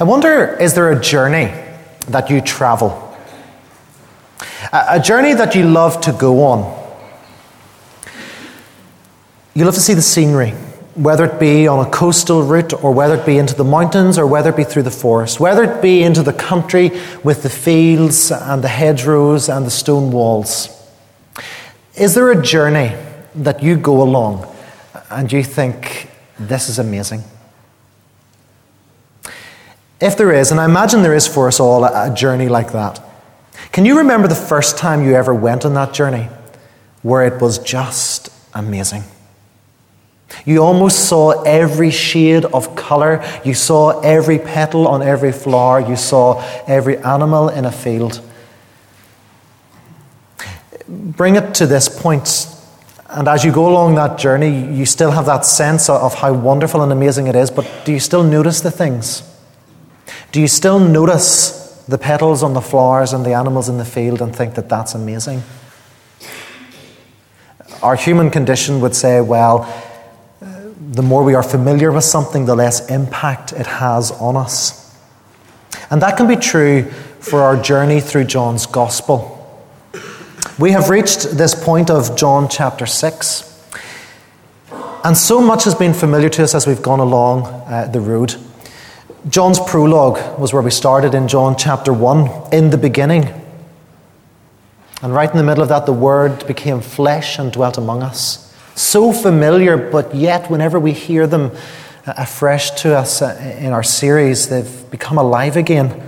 [0.00, 1.52] I wonder is there a journey
[2.08, 3.14] that you travel?
[4.72, 6.80] A journey that you love to go on?
[9.52, 10.52] You love to see the scenery,
[10.94, 14.26] whether it be on a coastal route or whether it be into the mountains or
[14.26, 16.92] whether it be through the forest, whether it be into the country
[17.22, 20.70] with the fields and the hedgerows and the stone walls.
[21.94, 22.96] Is there a journey
[23.34, 24.50] that you go along
[25.10, 26.08] and you think,
[26.38, 27.22] this is amazing?
[30.00, 33.02] If there is, and I imagine there is for us all a journey like that,
[33.72, 36.28] can you remember the first time you ever went on that journey
[37.02, 39.04] where it was just amazing?
[40.46, 43.22] You almost saw every shade of colour.
[43.44, 45.80] You saw every petal on every flower.
[45.80, 48.22] You saw every animal in a field.
[50.88, 52.46] Bring it to this point,
[53.08, 56.82] and as you go along that journey, you still have that sense of how wonderful
[56.82, 59.29] and amazing it is, but do you still notice the things?
[60.32, 64.22] Do you still notice the petals on the flowers and the animals in the field
[64.22, 65.42] and think that that's amazing?
[67.82, 69.66] Our human condition would say, well,
[70.40, 74.96] the more we are familiar with something, the less impact it has on us.
[75.90, 76.84] And that can be true
[77.20, 79.36] for our journey through John's Gospel.
[80.58, 83.46] We have reached this point of John chapter 6,
[85.04, 88.34] and so much has been familiar to us as we've gone along uh, the road.
[89.28, 93.28] John's prologue was where we started in John chapter 1, in the beginning.
[95.02, 98.54] And right in the middle of that, the Word became flesh and dwelt among us.
[98.76, 101.50] So familiar, but yet, whenever we hear them
[102.06, 106.02] afresh to us uh, in our series, they've become alive again.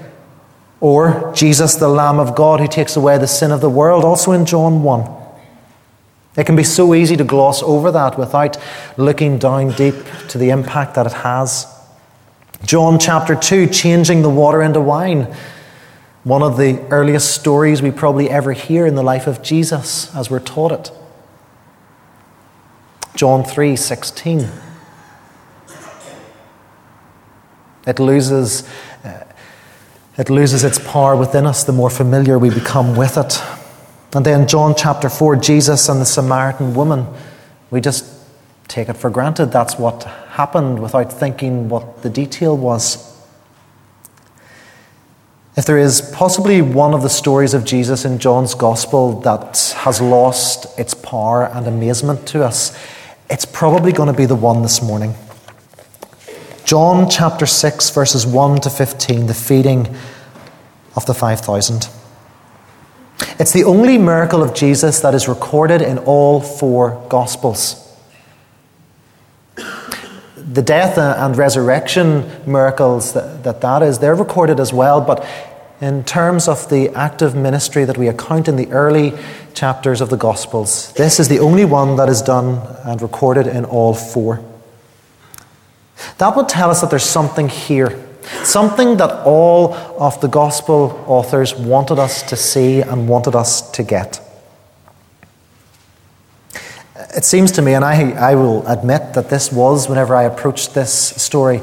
[0.81, 4.33] Or Jesus, the Lamb of God, who takes away the sin of the world, also
[4.33, 5.23] in John 1.
[6.39, 8.57] It can be so easy to gloss over that without
[8.97, 9.97] looking down deep
[10.29, 11.67] to the impact that it has.
[12.65, 15.35] John chapter 2, changing the water into wine.
[16.23, 20.31] One of the earliest stories we probably ever hear in the life of Jesus as
[20.31, 20.91] we're taught it.
[23.17, 24.49] John 3:16.
[27.85, 28.63] It loses,
[29.05, 29.25] uh,
[30.17, 33.43] it loses its power within us the more familiar we become with it.
[34.15, 37.09] And then John chapter 4, Jesus and the Samaritan woman.
[37.73, 38.05] We just
[38.69, 43.13] take it for granted that's what happened without thinking what the detail was.
[45.57, 50.01] If there is possibly one of the stories of Jesus in John's Gospel that has
[50.01, 52.75] lost its power and amazement to us,
[53.29, 55.15] it's probably going to be the one this morning.
[56.65, 59.95] John chapter 6, verses 1 to 15, the feeding
[60.97, 61.91] of the 5,000.
[63.39, 67.92] It's the only miracle of Jesus that is recorded in all four Gospels.
[70.53, 75.27] The death and resurrection miracles that, that that is, they're recorded as well, but
[75.81, 79.15] in terms of the active ministry that we account in the early
[79.55, 80.93] chapters of the Gospels.
[80.93, 84.45] This is the only one that is done and recorded in all four.
[86.19, 87.99] That would tell us that there's something here,
[88.45, 93.83] something that all of the Gospel authors wanted us to see and wanted us to
[93.83, 94.21] get.
[97.15, 100.73] It seems to me, and I, I will admit that this was, whenever I approached
[100.73, 101.61] this story,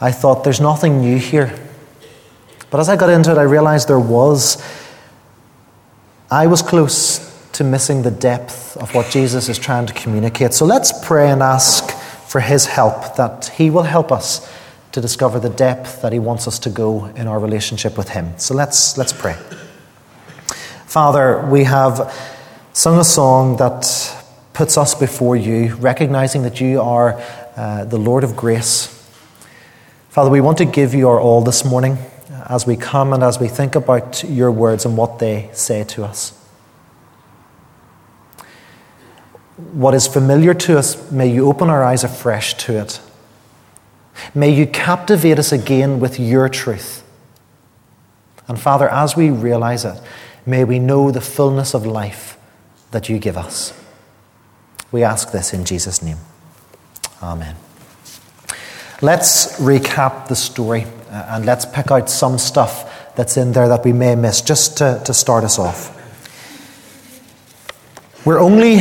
[0.00, 1.56] I thought there's nothing new here.
[2.70, 4.62] But as I got into it, I realized there was.
[6.30, 10.54] I was close to missing the depth of what Jesus is trying to communicate.
[10.54, 11.90] So let's pray and ask
[12.28, 14.48] for his help, that he will help us
[14.92, 18.38] to discover the depth that he wants us to go in our relationship with him.
[18.38, 19.34] So let's, let's pray.
[20.86, 22.12] Father, we have
[22.72, 24.16] sung a song that
[24.60, 27.18] puts us before you, recognizing that you are
[27.56, 28.88] uh, the Lord of grace.
[30.10, 31.96] Father, we want to give you our all this morning
[32.46, 36.04] as we come and as we think about your words and what they say to
[36.04, 36.38] us.
[39.72, 43.00] What is familiar to us, may you open our eyes afresh to it.
[44.34, 47.02] May you captivate us again with your truth.
[48.46, 49.98] And Father, as we realize it,
[50.44, 52.36] may we know the fullness of life
[52.90, 53.79] that you give us.
[54.92, 56.18] We ask this in Jesus' name.
[57.22, 57.56] Amen.
[59.02, 63.84] Let's recap the story uh, and let's pick out some stuff that's in there that
[63.84, 65.96] we may miss just to, to start us off.
[68.26, 68.80] We're only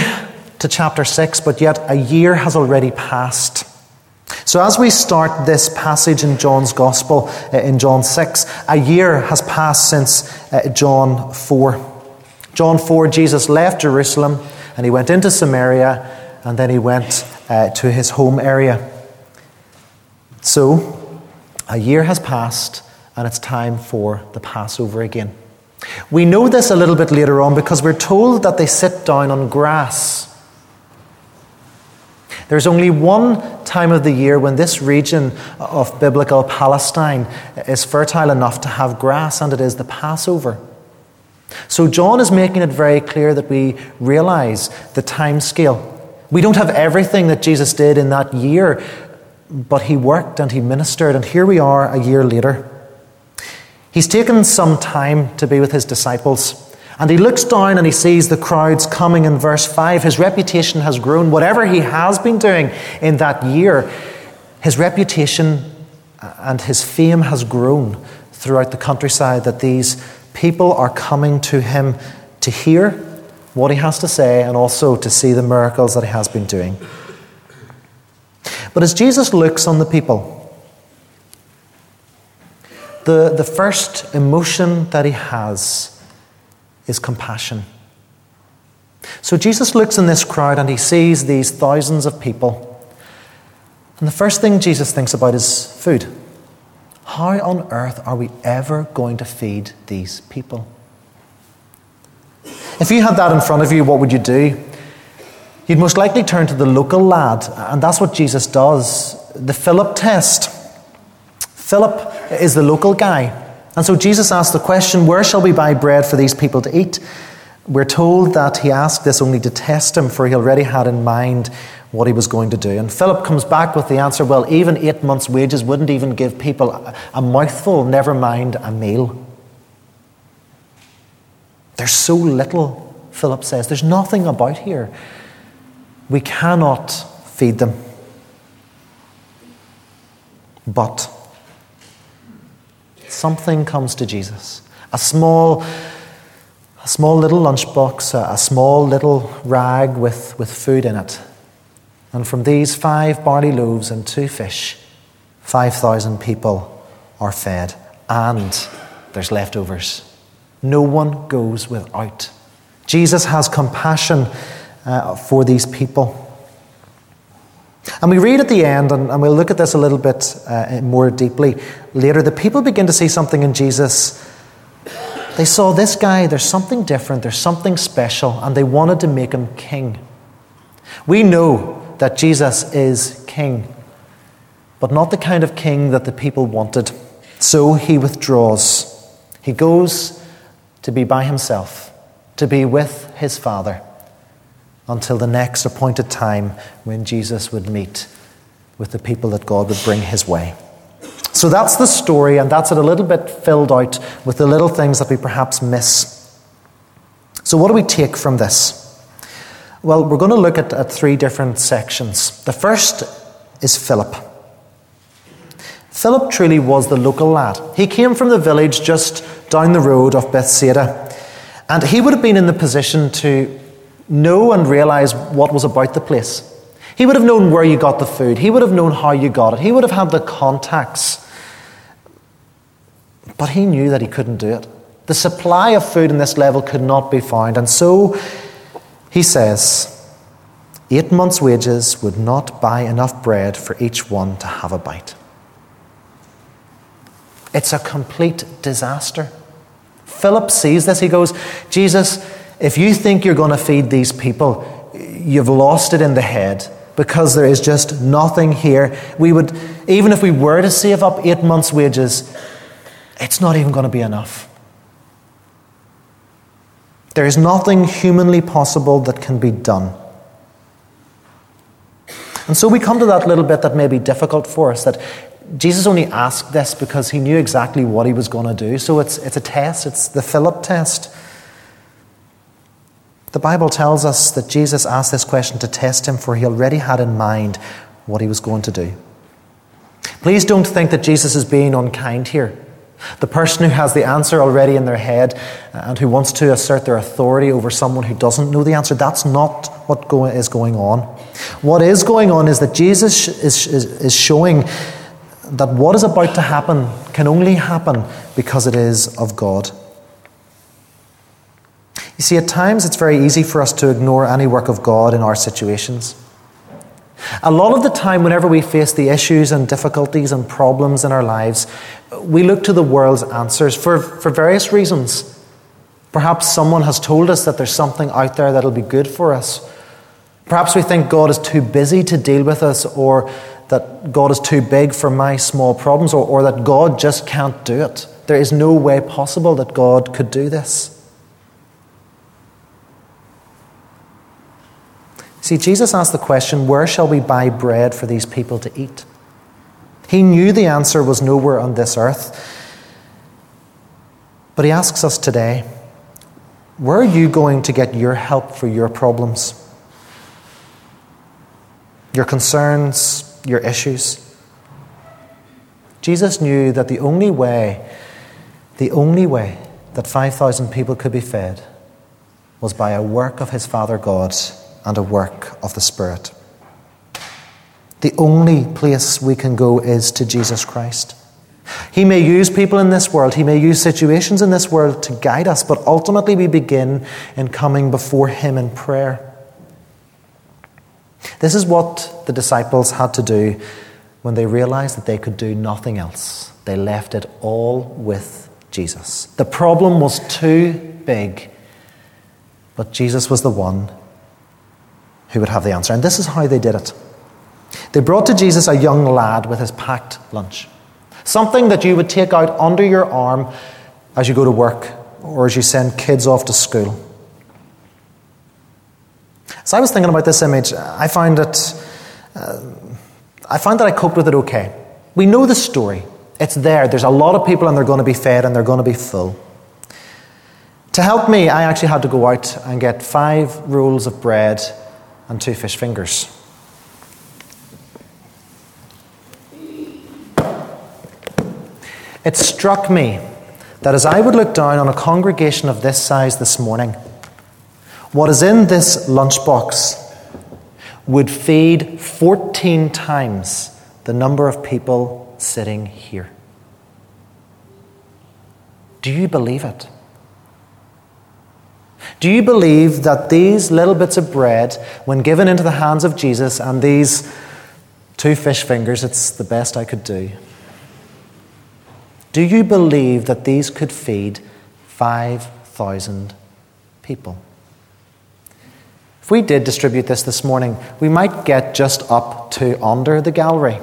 [0.59, 3.65] to chapter 6, but yet a year has already passed.
[4.45, 9.21] So, as we start this passage in John's Gospel, uh, in John 6, a year
[9.21, 12.03] has passed since uh, John 4.
[12.53, 14.39] John 4, Jesus left Jerusalem
[14.79, 18.89] and he went into Samaria and then he went uh, to his home area.
[20.39, 21.21] So,
[21.67, 22.81] A year has passed,
[23.17, 25.35] and it's time for the Passover again.
[26.09, 29.31] We know this a little bit later on because we're told that they sit down
[29.31, 30.33] on grass.
[32.47, 37.27] There's only one time of the year when this region of biblical Palestine
[37.67, 40.57] is fertile enough to have grass, and it is the Passover.
[41.67, 45.95] So John is making it very clear that we realize the time scale.
[46.31, 48.83] We don't have everything that Jesus did in that year,
[49.49, 52.69] but he worked and he ministered, and here we are a year later.
[53.91, 56.65] He's taken some time to be with his disciples.
[56.99, 60.03] And he looks down and he sees the crowds coming in verse 5.
[60.03, 61.31] His reputation has grown.
[61.31, 62.71] Whatever he has been doing
[63.01, 63.89] in that year,
[64.61, 65.63] his reputation
[66.21, 68.03] and his fame has grown
[68.33, 69.95] throughout the countryside that these
[70.39, 71.95] people are coming to him
[72.39, 72.91] to hear
[73.53, 76.45] what he has to say and also to see the miracles that he has been
[76.45, 76.77] doing.
[78.73, 80.35] But as Jesus looks on the people,
[83.03, 86.01] the, the first emotion that he has
[86.87, 87.63] is compassion.
[89.21, 92.65] So Jesus looks in this crowd and he sees these thousands of people.
[93.99, 96.05] And the first thing Jesus thinks about is food.
[97.09, 100.67] How on earth are we ever going to feed these people?
[102.79, 104.63] If you had that in front of you, what would you do?
[105.65, 109.95] You'd most likely turn to the local lad, and that's what Jesus does the Philip
[109.95, 110.51] test.
[111.55, 113.23] Philip is the local guy.
[113.75, 116.79] And so Jesus asked the question, Where shall we buy bread for these people to
[116.79, 116.99] eat?
[117.67, 121.03] We're told that he asked this only to test him, for he already had in
[121.03, 121.49] mind
[121.91, 122.69] what he was going to do.
[122.69, 126.37] And Philip comes back with the answer well, even eight months' wages wouldn't even give
[126.37, 126.71] people
[127.13, 129.25] a mouthful, never mind a meal.
[131.77, 133.67] There's so little, Philip says.
[133.67, 134.93] There's nothing about here.
[136.09, 136.91] We cannot
[137.25, 137.73] feed them.
[140.67, 141.09] But
[143.07, 144.61] something comes to Jesus.
[144.93, 145.63] A small,
[146.83, 151.19] a small little lunchbox, a, a small little rag with, with food in it.
[152.11, 154.77] And from these five barley loaves and two fish,
[155.41, 156.85] 5,000 people
[157.19, 157.75] are fed.
[158.09, 158.67] And
[159.13, 160.03] there's leftovers.
[160.61, 162.31] No one goes without.
[162.85, 164.25] Jesus has compassion
[164.85, 166.25] uh, for these people.
[168.01, 170.35] And we read at the end, and, and we'll look at this a little bit
[170.47, 171.55] uh, more deeply
[171.93, 172.21] later.
[172.21, 174.25] The people begin to see something in Jesus.
[175.37, 179.33] They saw this guy, there's something different, there's something special, and they wanted to make
[179.33, 179.97] him king.
[181.07, 183.73] We know that Jesus is king,
[184.79, 186.91] but not the kind of king that the people wanted.
[187.39, 188.95] So he withdraws.
[189.41, 190.25] He goes
[190.81, 191.91] to be by himself,
[192.37, 193.81] to be with his Father,
[194.87, 196.51] until the next appointed time
[196.83, 198.07] when Jesus would meet
[198.77, 200.55] with the people that God would bring his way.
[201.33, 204.69] So that's the story, and that's it a little bit filled out with the little
[204.69, 206.15] things that we perhaps miss.
[207.43, 208.88] So, what do we take from this?
[209.81, 212.43] Well, we're going to look at, at three different sections.
[212.43, 213.03] The first
[213.61, 214.13] is Philip.
[215.89, 217.59] Philip truly was the local lad.
[217.75, 221.13] He came from the village just down the road of Bethsaida,
[221.69, 223.59] and he would have been in the position to
[224.09, 226.45] know and realize what was about the place.
[226.97, 229.29] He would have known where you got the food, he would have known how you
[229.29, 231.25] got it, he would have had the contacts.
[233.37, 234.67] But he knew that he couldn't do it.
[235.05, 238.19] The supply of food in this level could not be found, and so
[239.09, 239.95] he says,
[240.91, 245.13] Eight months' wages would not buy enough bread for each one to have a bite.
[247.53, 249.31] It's a complete disaster.
[250.05, 250.99] Philip sees this.
[250.99, 251.33] He goes,
[251.69, 252.17] Jesus,
[252.59, 256.67] if you think you're going to feed these people, you've lost it in the head
[256.95, 258.97] because there is just nothing here.
[259.19, 259.55] We would,
[259.87, 262.35] even if we were to save up eight months' wages,
[263.21, 264.48] it's not even going to be enough.
[267.19, 269.93] There is nothing humanly possible that can be done.
[272.47, 275.01] And so we come to that little bit that may be difficult for us that
[275.57, 278.77] Jesus only asked this because he knew exactly what he was going to do.
[278.77, 281.13] So it's, it's a test, it's the Philip test.
[283.33, 286.77] The Bible tells us that Jesus asked this question to test him, for he already
[286.77, 287.57] had in mind
[288.05, 288.93] what he was going to do.
[290.21, 292.57] Please don't think that Jesus is being unkind here.
[293.19, 295.39] The person who has the answer already in their head
[295.73, 299.25] and who wants to assert their authority over someone who doesn't know the answer, that's
[299.25, 300.99] not what is going on.
[301.61, 304.65] What is going on is that Jesus is, is, is showing
[305.51, 308.03] that what is about to happen can only happen
[308.35, 309.69] because it is of God.
[312.17, 315.13] You see, at times it's very easy for us to ignore any work of God
[315.13, 316.15] in our situations.
[317.43, 321.11] A lot of the time, whenever we face the issues and difficulties and problems in
[321.11, 321.67] our lives,
[322.21, 325.39] we look to the world's answers for, for various reasons.
[326.11, 329.69] Perhaps someone has told us that there's something out there that'll be good for us.
[330.45, 333.31] Perhaps we think God is too busy to deal with us, or
[333.67, 337.63] that God is too big for my small problems, or, or that God just can't
[337.63, 338.07] do it.
[338.25, 340.98] There is no way possible that God could do this.
[345.49, 349.03] See, Jesus asked the question where shall we buy bread for these people to eat?
[350.07, 352.37] He knew the answer was nowhere on this earth.
[354.55, 355.61] But he asks us today
[356.77, 359.55] where are you going to get your help for your problems?
[362.13, 364.23] Your concerns, your issues?
[366.01, 367.89] Jesus knew that the only way,
[368.77, 369.57] the only way
[369.95, 371.63] that 5,000 people could be fed
[372.61, 374.35] was by a work of his Father God
[374.85, 376.31] and a work of the Spirit.
[378.01, 381.15] The only place we can go is to Jesus Christ.
[381.91, 385.13] He may use people in this world, He may use situations in this world to
[385.13, 387.05] guide us, but ultimately we begin
[387.35, 389.25] in coming before Him in prayer.
[391.39, 393.59] This is what the disciples had to do
[394.21, 396.51] when they realized that they could do nothing else.
[396.65, 399.25] They left it all with Jesus.
[399.25, 400.73] The problem was too
[401.05, 401.49] big,
[402.75, 403.91] but Jesus was the one
[405.31, 405.93] who would have the answer.
[405.93, 406.93] And this is how they did it.
[407.91, 410.67] They brought to Jesus a young lad with his packed lunch.
[411.23, 413.53] Something that you would take out under your arm
[414.15, 417.05] as you go to work or as you send kids off to school.
[419.63, 420.73] So I was thinking about this image.
[420.73, 421.73] I find it,
[422.35, 422.61] uh,
[423.49, 424.73] I find that I coped with it okay.
[425.13, 426.03] We know the story.
[426.39, 426.87] It's there.
[426.87, 428.83] There's a lot of people and they're going to be fed and they're going to
[428.83, 429.37] be full.
[430.93, 434.59] To help me, I actually had to go out and get five rolls of bread
[435.29, 436.35] and two fish fingers.
[442.25, 443.19] It struck me
[443.81, 446.91] that as I would look down on a congregation of this size this morning,
[448.11, 450.07] what is in this lunchbox
[451.07, 456.29] would feed 14 times the number of people sitting here.
[459.01, 459.87] Do you believe it?
[462.19, 464.75] Do you believe that these little bits of bread,
[465.05, 467.31] when given into the hands of Jesus, and these
[468.17, 470.31] two fish fingers, it's the best I could do,
[472.31, 474.39] do you believe that these could feed
[474.87, 476.33] 5,000
[477.01, 477.37] people?
[479.21, 483.31] If we did distribute this this morning, we might get just up to under the
[483.31, 483.79] gallery.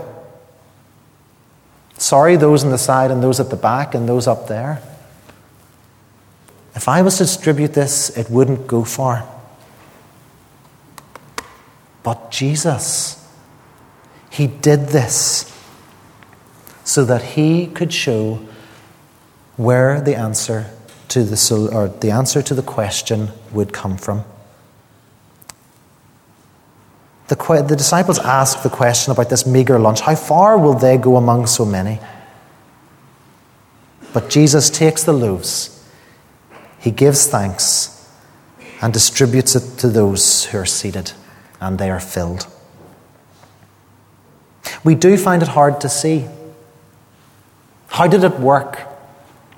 [1.98, 4.82] Sorry, those on the side and those at the back and those up there.
[6.76, 9.26] If I was to distribute this, it wouldn't go far.
[12.04, 13.26] But Jesus,
[14.30, 15.52] He did this
[16.86, 18.38] so that he could show
[19.56, 20.70] where the answer
[21.08, 24.24] to the, or the answer to the question would come from.
[27.26, 31.16] The, the disciples ask the question about this meager lunch how far will they go
[31.16, 31.98] among so many?
[34.12, 35.75] But Jesus takes the loaves,
[36.86, 38.08] he gives thanks,
[38.80, 41.10] and distributes it to those who are seated,
[41.60, 42.46] and they are filled.
[44.84, 46.28] We do find it hard to see.
[47.88, 48.86] How did it work?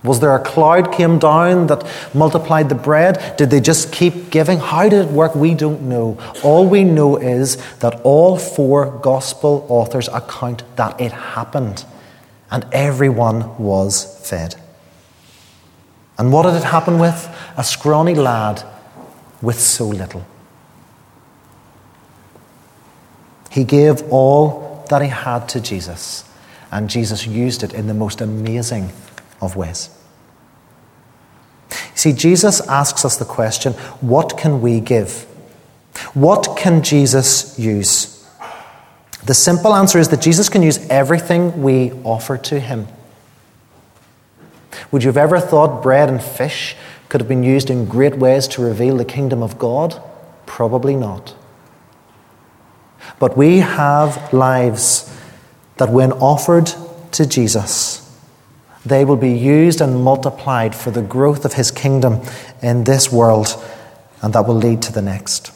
[0.02, 3.37] Was there a cloud came down that multiplied the bread?
[3.37, 4.58] Did they just keep giving?
[4.58, 5.35] How did it work?
[5.35, 6.16] We don't know.
[6.42, 11.85] All we know is that all four gospel authors account that it happened
[12.50, 14.54] and everyone was fed.
[16.18, 17.28] And what did it happen with?
[17.56, 18.62] A scrawny lad
[19.40, 20.26] with so little.
[23.50, 26.25] He gave all that he had to Jesus
[26.70, 28.90] and Jesus used it in the most amazing
[29.40, 29.90] of ways.
[31.94, 35.22] See, Jesus asks us the question what can we give?
[36.14, 38.14] What can Jesus use?
[39.25, 42.87] The simple answer is that Jesus can use everything we offer to him.
[44.90, 46.76] Would you have ever thought bread and fish
[47.09, 50.02] could have been used in great ways to reveal the kingdom of God?
[50.47, 51.35] Probably not.
[53.18, 55.14] But we have lives
[55.76, 56.73] that when offered
[57.12, 58.04] to Jesus,
[58.85, 62.21] they will be used and multiplied for the growth of his kingdom
[62.62, 63.62] in this world,
[64.23, 65.52] and that will lead to the next.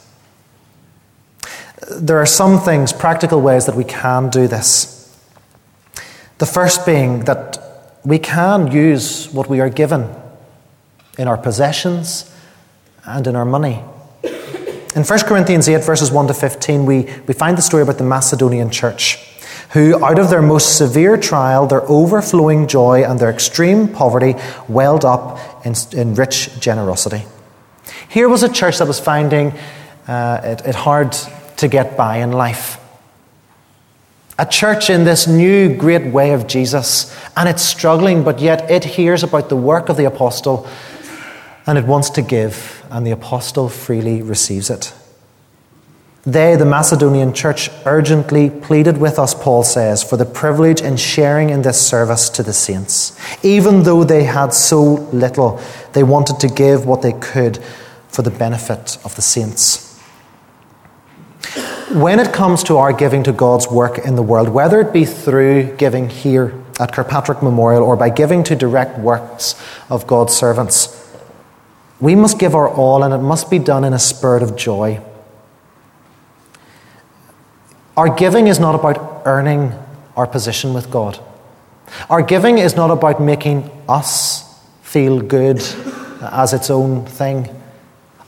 [1.90, 4.98] There are some things, practical ways that we can do this.
[6.38, 7.61] The first being that
[8.04, 10.08] we can use what we are given
[11.18, 12.30] in our possessions
[13.04, 13.82] and in our money.
[14.94, 18.04] In 1 Corinthians 8, verses 1 to 15, we, we find the story about the
[18.04, 19.18] Macedonian church,
[19.70, 24.34] who, out of their most severe trial, their overflowing joy, and their extreme poverty,
[24.68, 27.24] welled up in, in rich generosity.
[28.08, 29.52] Here was a church that was finding
[30.06, 31.12] uh, it, it hard
[31.56, 32.78] to get by in life.
[34.38, 38.84] A church in this new great way of Jesus, and it's struggling, but yet it
[38.84, 40.66] hears about the work of the apostle
[41.66, 44.92] and it wants to give, and the apostle freely receives it.
[46.24, 51.50] They, the Macedonian church, urgently pleaded with us, Paul says, for the privilege in sharing
[51.50, 53.18] in this service to the saints.
[53.44, 55.60] Even though they had so little,
[55.94, 57.58] they wanted to give what they could
[58.08, 59.91] for the benefit of the saints.
[61.92, 65.04] When it comes to our giving to God's work in the world, whether it be
[65.04, 69.54] through giving here at Kirkpatrick Memorial or by giving to direct works
[69.90, 70.98] of God's servants,
[72.00, 75.02] we must give our all and it must be done in a spirit of joy.
[77.94, 79.74] Our giving is not about earning
[80.16, 81.22] our position with God.
[82.08, 85.58] Our giving is not about making us feel good
[86.22, 87.61] as its own thing.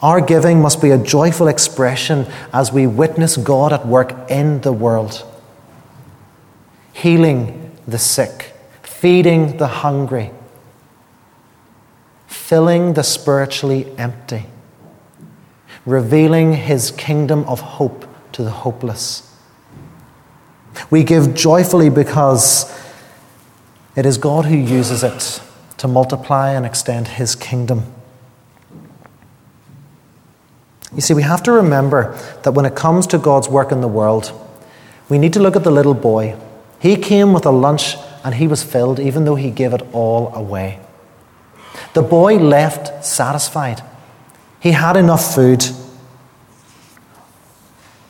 [0.05, 4.71] Our giving must be a joyful expression as we witness God at work in the
[4.71, 5.25] world,
[6.93, 10.31] healing the sick, feeding the hungry,
[12.27, 14.45] filling the spiritually empty,
[15.87, 19.35] revealing His kingdom of hope to the hopeless.
[20.91, 22.71] We give joyfully because
[23.97, 25.41] it is God who uses it
[25.79, 27.95] to multiply and extend His kingdom.
[30.95, 33.89] You see, we have to remember that when it comes to God's work in the
[33.89, 34.33] world,
[35.09, 36.37] we need to look at the little boy.
[36.79, 40.35] He came with a lunch and he was filled, even though he gave it all
[40.35, 40.81] away.
[41.95, 43.83] The boy left satisfied.
[44.61, 45.65] He had enough food.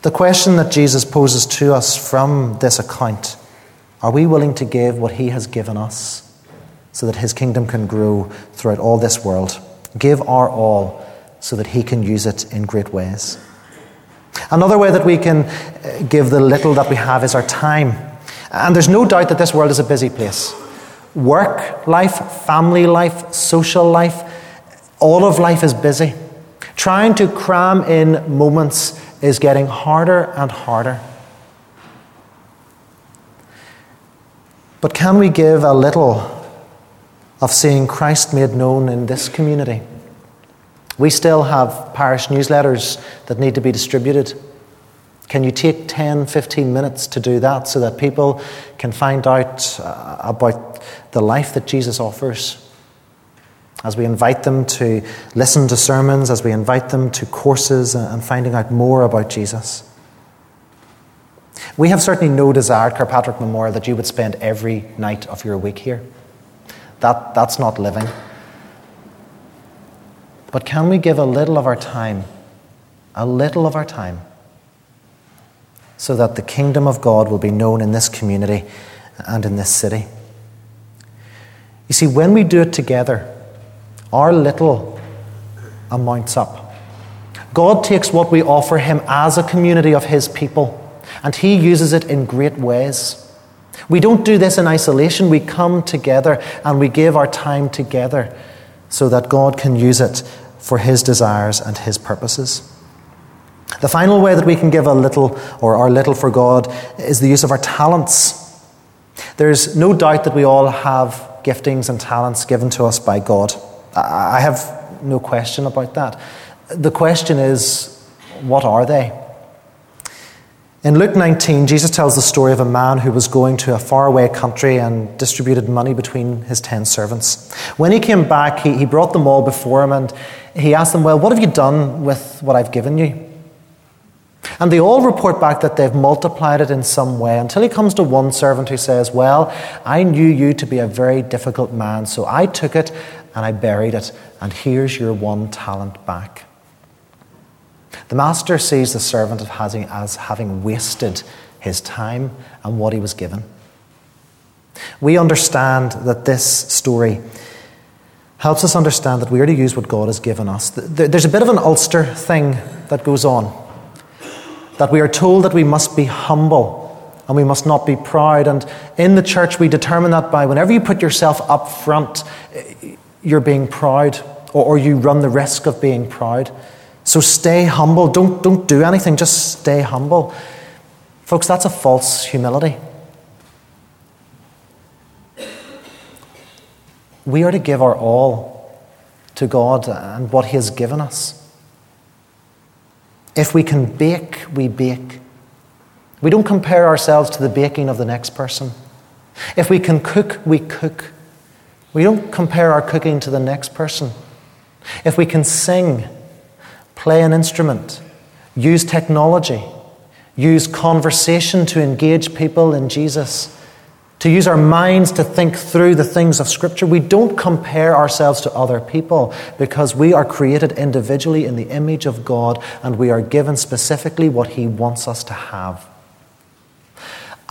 [0.03, 3.37] The question that Jesus poses to us from this account
[4.03, 6.31] are we willing to give what he has given us
[6.93, 9.59] so that his kingdom can grow throughout all this world?
[9.97, 11.03] Give our all
[11.44, 13.37] so that He can use it in great ways.
[14.50, 17.92] Another way that we can uh, give the little that we have is our time.
[18.50, 20.54] And there's no doubt that this world is a busy place.
[21.14, 22.14] Work life,
[22.46, 24.22] family life, social life,
[25.00, 26.14] all of life is busy.
[26.76, 30.98] Trying to cram in moments is getting harder and harder.
[34.80, 36.22] But can we give a little
[37.42, 39.83] of seeing Christ made known in this community?
[40.98, 44.35] We still have parish newsletters that need to be distributed.
[45.28, 48.40] Can you take 10, 15 minutes to do that so that people
[48.78, 52.61] can find out uh, about the life that Jesus offers?
[53.83, 55.02] As we invite them to
[55.35, 59.90] listen to sermons, as we invite them to courses and finding out more about Jesus.
[61.76, 65.44] We have certainly no desire at Kirkpatrick Memorial that you would spend every night of
[65.44, 66.02] your week here.
[67.00, 68.07] That, that's not living.
[70.55, 72.23] But can we give a little of our time,
[73.12, 74.21] a little of our time,
[75.97, 78.62] so that the kingdom of God will be known in this community
[79.27, 80.07] and in this city?
[81.88, 83.37] You see, when we do it together,
[84.12, 85.01] our little
[85.90, 86.73] amounts up.
[87.53, 90.81] God takes what we offer Him as a community of His people,
[91.25, 93.29] and He uses it in great ways.
[93.88, 95.31] We don't do this in isolation.
[95.31, 98.33] We come together and we give our time together
[98.88, 100.23] so that God can use it
[100.64, 102.62] for His desires and His purposes.
[103.83, 107.20] The final way that we can give a little or our little for God is
[107.20, 108.40] the use of our talents.
[109.37, 113.53] There's no doubt that we all have giftings and talents given to us by God.
[113.94, 116.18] I have no question about that.
[116.68, 118.03] The question is,
[118.40, 119.12] what are they?
[120.85, 123.79] In Luke 19, Jesus tells the story of a man who was going to a
[123.79, 127.51] faraway country and distributed money between his ten servants.
[127.79, 130.12] When he came back, he, he brought them all before him and
[130.55, 133.18] he asked them, Well, what have you done with what I've given you?
[134.61, 137.94] And they all report back that they've multiplied it in some way until he comes
[137.94, 142.05] to one servant who says, Well, I knew you to be a very difficult man,
[142.05, 142.90] so I took it
[143.35, 146.43] and I buried it, and here's your one talent back.
[148.09, 151.23] The master sees the servant as having wasted
[151.61, 152.31] his time
[152.62, 153.43] and what he was given.
[155.01, 157.21] We understand that this story
[158.38, 160.71] helps us understand that we are to use what God has given us.
[160.71, 163.62] There's a bit of an Ulster thing that goes on.
[164.79, 166.85] That we are told that we must be humble
[167.27, 168.47] and we must not be proud.
[168.47, 168.67] And
[168.99, 173.40] in the church, we determine that by whenever you put yourself up front, eh, you're
[173.40, 174.21] being proud
[174.53, 176.53] or, you run the risk of being proud.
[177.05, 178.09] So stay humble.
[178.09, 180.35] Don't, don't do anything, just stay humble.
[181.23, 182.77] Folks, that's a false humility.
[187.27, 188.79] We are to give our all
[189.37, 191.40] to God and what He has given us.
[193.37, 195.21] If we can bake, we bake.
[196.21, 198.71] We don't compare ourselves to the baking of the next person.
[199.57, 201.12] If we can cook, we cook.
[201.93, 204.11] We don't compare our cooking to the next person.
[205.05, 206.05] If we can sing,
[207.05, 208.01] play an instrument,
[208.57, 209.62] use technology,
[210.37, 213.55] use conversation to engage people in Jesus,
[214.21, 218.40] to use our minds to think through the things of Scripture, we don't compare ourselves
[218.40, 223.11] to other people because we are created individually in the image of God and we
[223.11, 225.87] are given specifically what He wants us to have.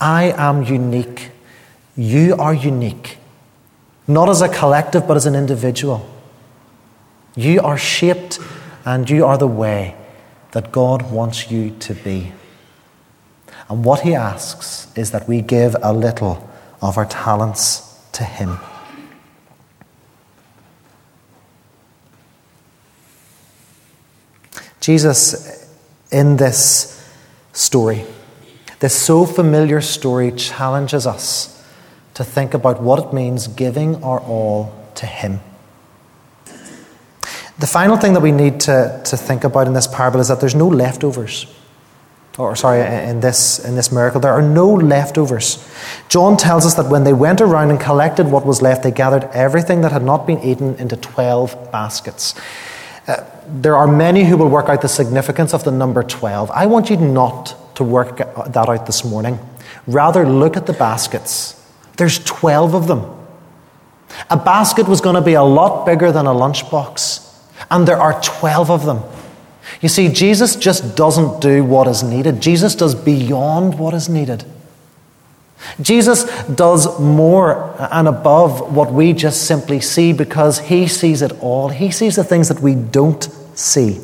[0.00, 1.30] I am unique.
[1.94, 3.18] You are unique.
[4.08, 6.10] Not as a collective, but as an individual.
[7.36, 8.40] You are shaped
[8.84, 9.96] and you are the way
[10.52, 12.32] that God wants you to be.
[13.68, 16.48] And what He asks is that we give a little
[16.82, 18.58] of our talents to Him.
[24.80, 25.66] Jesus,
[26.12, 27.10] in this
[27.52, 28.04] story,
[28.80, 31.64] this so familiar story challenges us
[32.12, 35.40] to think about what it means giving our all to Him.
[37.58, 40.40] The final thing that we need to, to think about in this parable is that
[40.40, 41.46] there's no leftovers.
[42.36, 45.64] Or, sorry, in this, in this miracle, there are no leftovers.
[46.08, 49.24] John tells us that when they went around and collected what was left, they gathered
[49.32, 52.34] everything that had not been eaten into 12 baskets.
[53.06, 56.50] Uh, there are many who will work out the significance of the number 12.
[56.50, 59.38] I want you not to work that out this morning.
[59.86, 61.60] Rather, look at the baskets.
[61.98, 63.04] There's 12 of them.
[64.30, 67.23] A basket was going to be a lot bigger than a lunchbox.
[67.70, 69.02] And there are 12 of them.
[69.80, 74.44] You see, Jesus just doesn't do what is needed, Jesus does beyond what is needed.
[75.80, 81.70] Jesus does more and above what we just simply see because he sees it all.
[81.70, 83.24] He sees the things that we don't
[83.54, 84.00] see.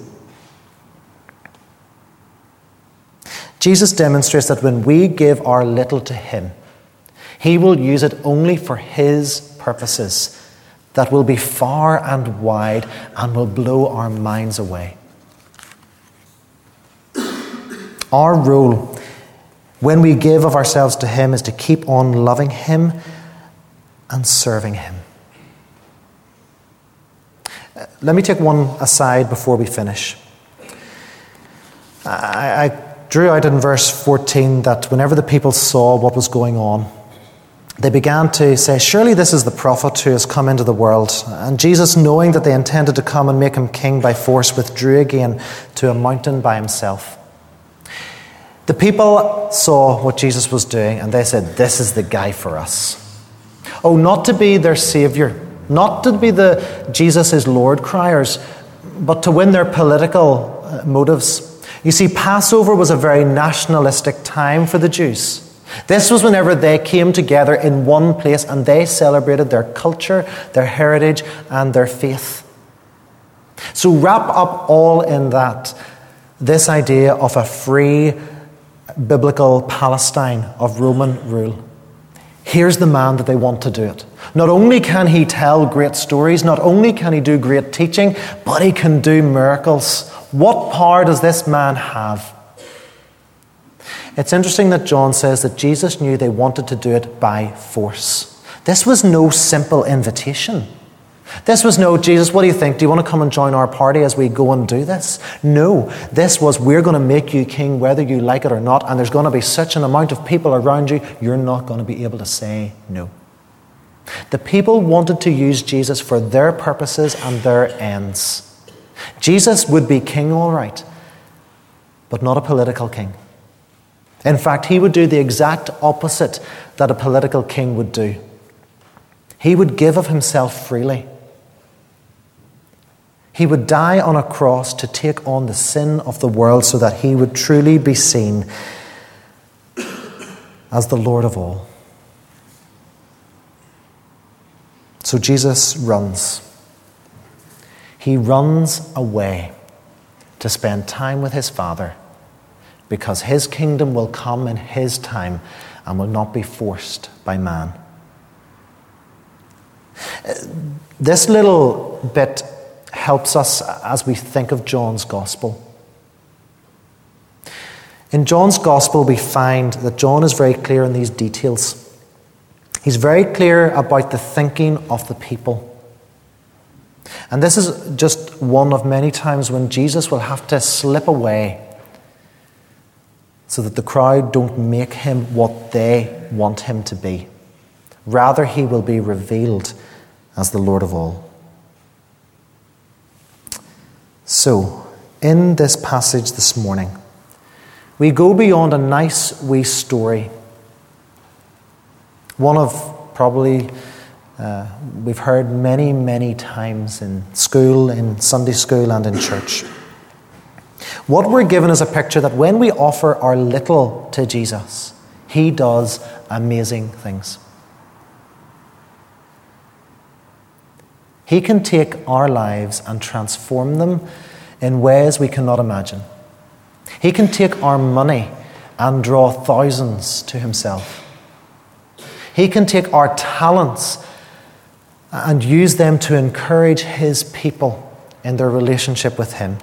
[3.59, 6.53] Jesus demonstrates that when we give our little to him,
[7.39, 10.37] he will use it only for his purposes
[11.01, 12.87] that will be far and wide
[13.17, 14.99] and will blow our minds away.
[18.13, 18.99] Our role
[19.81, 22.93] when we give of ourselves to Him is to keep on loving Him
[24.11, 24.97] and serving Him.
[27.75, 30.19] Uh, let me take one aside before we finish.
[32.05, 36.59] I, I drew out in verse 14 that whenever the people saw what was going
[36.59, 37.00] on,
[37.81, 41.25] they began to say, Surely this is the prophet who has come into the world.
[41.27, 45.01] And Jesus, knowing that they intended to come and make him king by force, withdrew
[45.01, 45.43] again
[45.77, 47.17] to a mountain by himself.
[48.67, 52.59] The people saw what Jesus was doing and they said, This is the guy for
[52.59, 52.97] us.
[53.83, 58.39] Oh, not to be their savior, not to be the Jesus is Lord criers,
[58.99, 61.47] but to win their political uh, motives.
[61.83, 65.50] You see, Passover was a very nationalistic time for the Jews.
[65.87, 70.67] This was whenever they came together in one place and they celebrated their culture, their
[70.67, 72.47] heritage, and their faith.
[73.75, 75.75] So, wrap up all in that
[76.41, 78.15] this idea of a free
[79.07, 81.63] biblical Palestine of Roman rule.
[82.43, 84.05] Here's the man that they want to do it.
[84.35, 88.63] Not only can he tell great stories, not only can he do great teaching, but
[88.63, 90.09] he can do miracles.
[90.33, 92.35] What power does this man have?
[94.17, 98.43] It's interesting that John says that Jesus knew they wanted to do it by force.
[98.65, 100.67] This was no simple invitation.
[101.45, 102.79] This was no, Jesus, what do you think?
[102.79, 105.21] Do you want to come and join our party as we go and do this?
[105.43, 105.89] No.
[106.13, 108.99] This was, we're going to make you king whether you like it or not, and
[108.99, 111.85] there's going to be such an amount of people around you, you're not going to
[111.85, 113.11] be able to say no.
[114.31, 118.47] The people wanted to use Jesus for their purposes and their ends.
[119.21, 120.85] Jesus would be king, all right,
[122.09, 123.15] but not a political king.
[124.25, 126.41] In fact, he would do the exact opposite
[126.77, 128.17] that a political king would do.
[129.39, 131.07] He would give of himself freely.
[133.33, 136.77] He would die on a cross to take on the sin of the world so
[136.79, 138.45] that he would truly be seen
[140.71, 141.67] as the Lord of all.
[145.03, 146.47] So Jesus runs.
[147.99, 149.53] He runs away
[150.39, 151.95] to spend time with his Father
[152.91, 155.41] because his kingdom will come in his time
[155.87, 157.73] and will not be forced by man.
[160.27, 160.35] Uh,
[160.99, 162.43] this little bit
[162.93, 165.67] helps us as we think of John's gospel.
[168.11, 171.97] In John's gospel, we find that John is very clear in these details.
[172.83, 175.67] He's very clear about the thinking of the people.
[177.31, 181.70] And this is just one of many times when Jesus will have to slip away
[183.51, 187.27] so that the crowd don't make him what they want him to be.
[188.07, 189.75] Rather, he will be revealed
[190.37, 191.29] as the Lord of all.
[194.25, 194.87] So,
[195.21, 196.97] in this passage this morning,
[197.99, 200.31] we go beyond a nice wee story.
[202.37, 203.69] One of probably
[204.39, 204.69] uh,
[205.05, 209.65] we've heard many, many times in school, in Sunday school, and in church.
[211.07, 214.95] What we're given is a picture that when we offer our little to Jesus,
[215.29, 217.39] He does amazing things.
[221.25, 224.07] He can take our lives and transform them
[224.61, 226.03] in ways we cannot imagine.
[227.01, 228.29] He can take our money
[228.79, 231.07] and draw thousands to Himself.
[232.35, 234.05] He can take our talents
[235.13, 237.87] and use them to encourage His people
[238.25, 239.59] in their relationship with Him.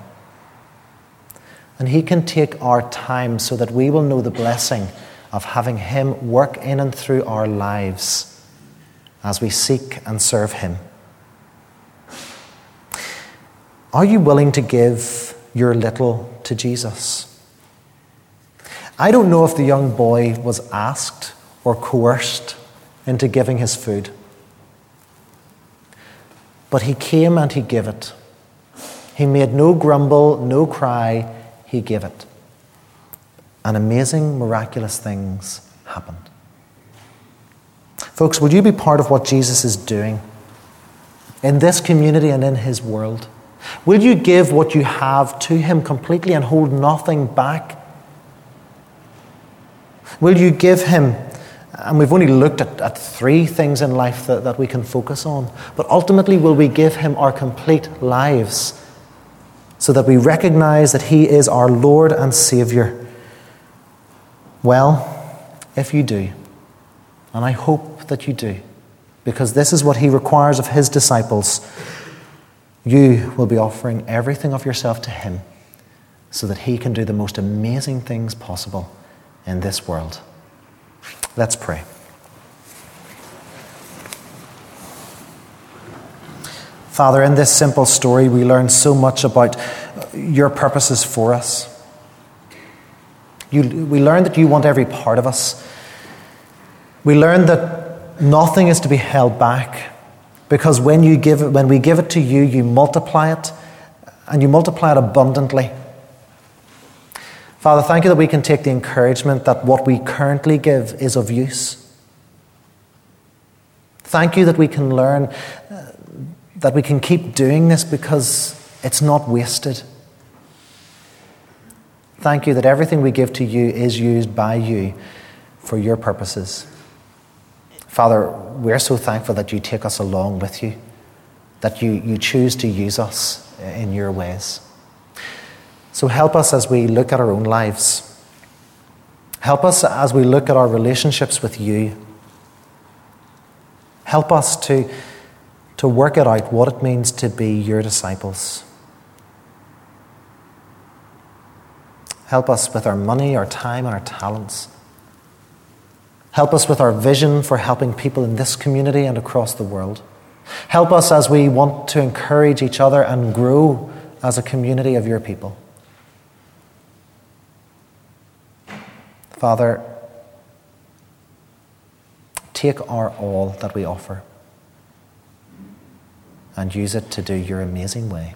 [1.79, 4.87] And He can take our time so that we will know the blessing
[5.31, 8.45] of having Him work in and through our lives
[9.23, 10.77] as we seek and serve Him.
[13.93, 17.27] Are you willing to give your little to Jesus?
[18.99, 22.55] I don't know if the young boy was asked or coerced
[23.05, 24.09] into giving his food,
[26.69, 28.13] but he came and he gave it.
[29.15, 31.33] He made no grumble, no cry,
[31.67, 32.25] he gave it.
[33.63, 36.17] And amazing, miraculous things happened.
[37.97, 40.21] Folks, would you be part of what Jesus is doing
[41.43, 43.27] in this community and in his world?
[43.85, 47.77] Will you give what you have to him completely and hold nothing back?
[50.21, 51.15] Will you give him,
[51.73, 55.25] and we've only looked at, at three things in life that, that we can focus
[55.25, 58.81] on, but ultimately, will we give him our complete lives?
[59.87, 63.07] So that we recognize that He is our Lord and Savior?
[64.61, 65.07] Well,
[65.77, 66.33] if you do,
[67.33, 68.59] and I hope that you do,
[69.23, 71.65] because this is what He requires of His disciples,
[72.83, 75.39] you will be offering everything of yourself to Him
[76.31, 78.93] so that He can do the most amazing things possible
[79.45, 80.19] in this world.
[81.37, 81.83] Let's pray.
[86.97, 89.55] Father, in this simple story, we learn so much about
[90.15, 91.69] your purposes for us.
[93.51, 95.63] You, we learn that you want every part of us.
[97.03, 99.93] We learn that nothing is to be held back
[100.49, 103.51] because when, you give it, when we give it to you, you multiply it
[104.27, 105.69] and you multiply it abundantly.
[107.59, 111.15] Father, thank you that we can take the encouragement that what we currently give is
[111.15, 111.83] of use.
[113.99, 115.31] Thank you that we can learn
[116.57, 119.83] that we can keep doing this because it's not wasted.
[122.19, 124.95] Thank you that everything we give to you is used by you
[125.59, 126.65] for your purposes.
[127.87, 130.73] Father, we're so thankful that you take us along with you,
[131.61, 134.61] that you, you choose to use us in your ways.
[135.91, 138.03] So help us as we look at our own lives.
[139.39, 141.95] Help us as we look at our relationships with you.
[144.03, 144.89] Help us to
[145.77, 148.63] to work it out what it means to be your disciples.
[152.25, 154.67] Help us with our money, our time, and our talents.
[156.31, 160.01] Help us with our vision for helping people in this community and across the world.
[160.67, 163.91] Help us as we want to encourage each other and grow
[164.23, 165.57] as a community of your people.
[169.31, 169.81] Father,
[172.53, 174.23] take our all that we offer
[176.57, 178.33] and use it to do your amazing way.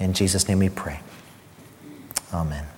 [0.00, 1.00] In Jesus' name we pray.
[2.32, 2.69] Amen.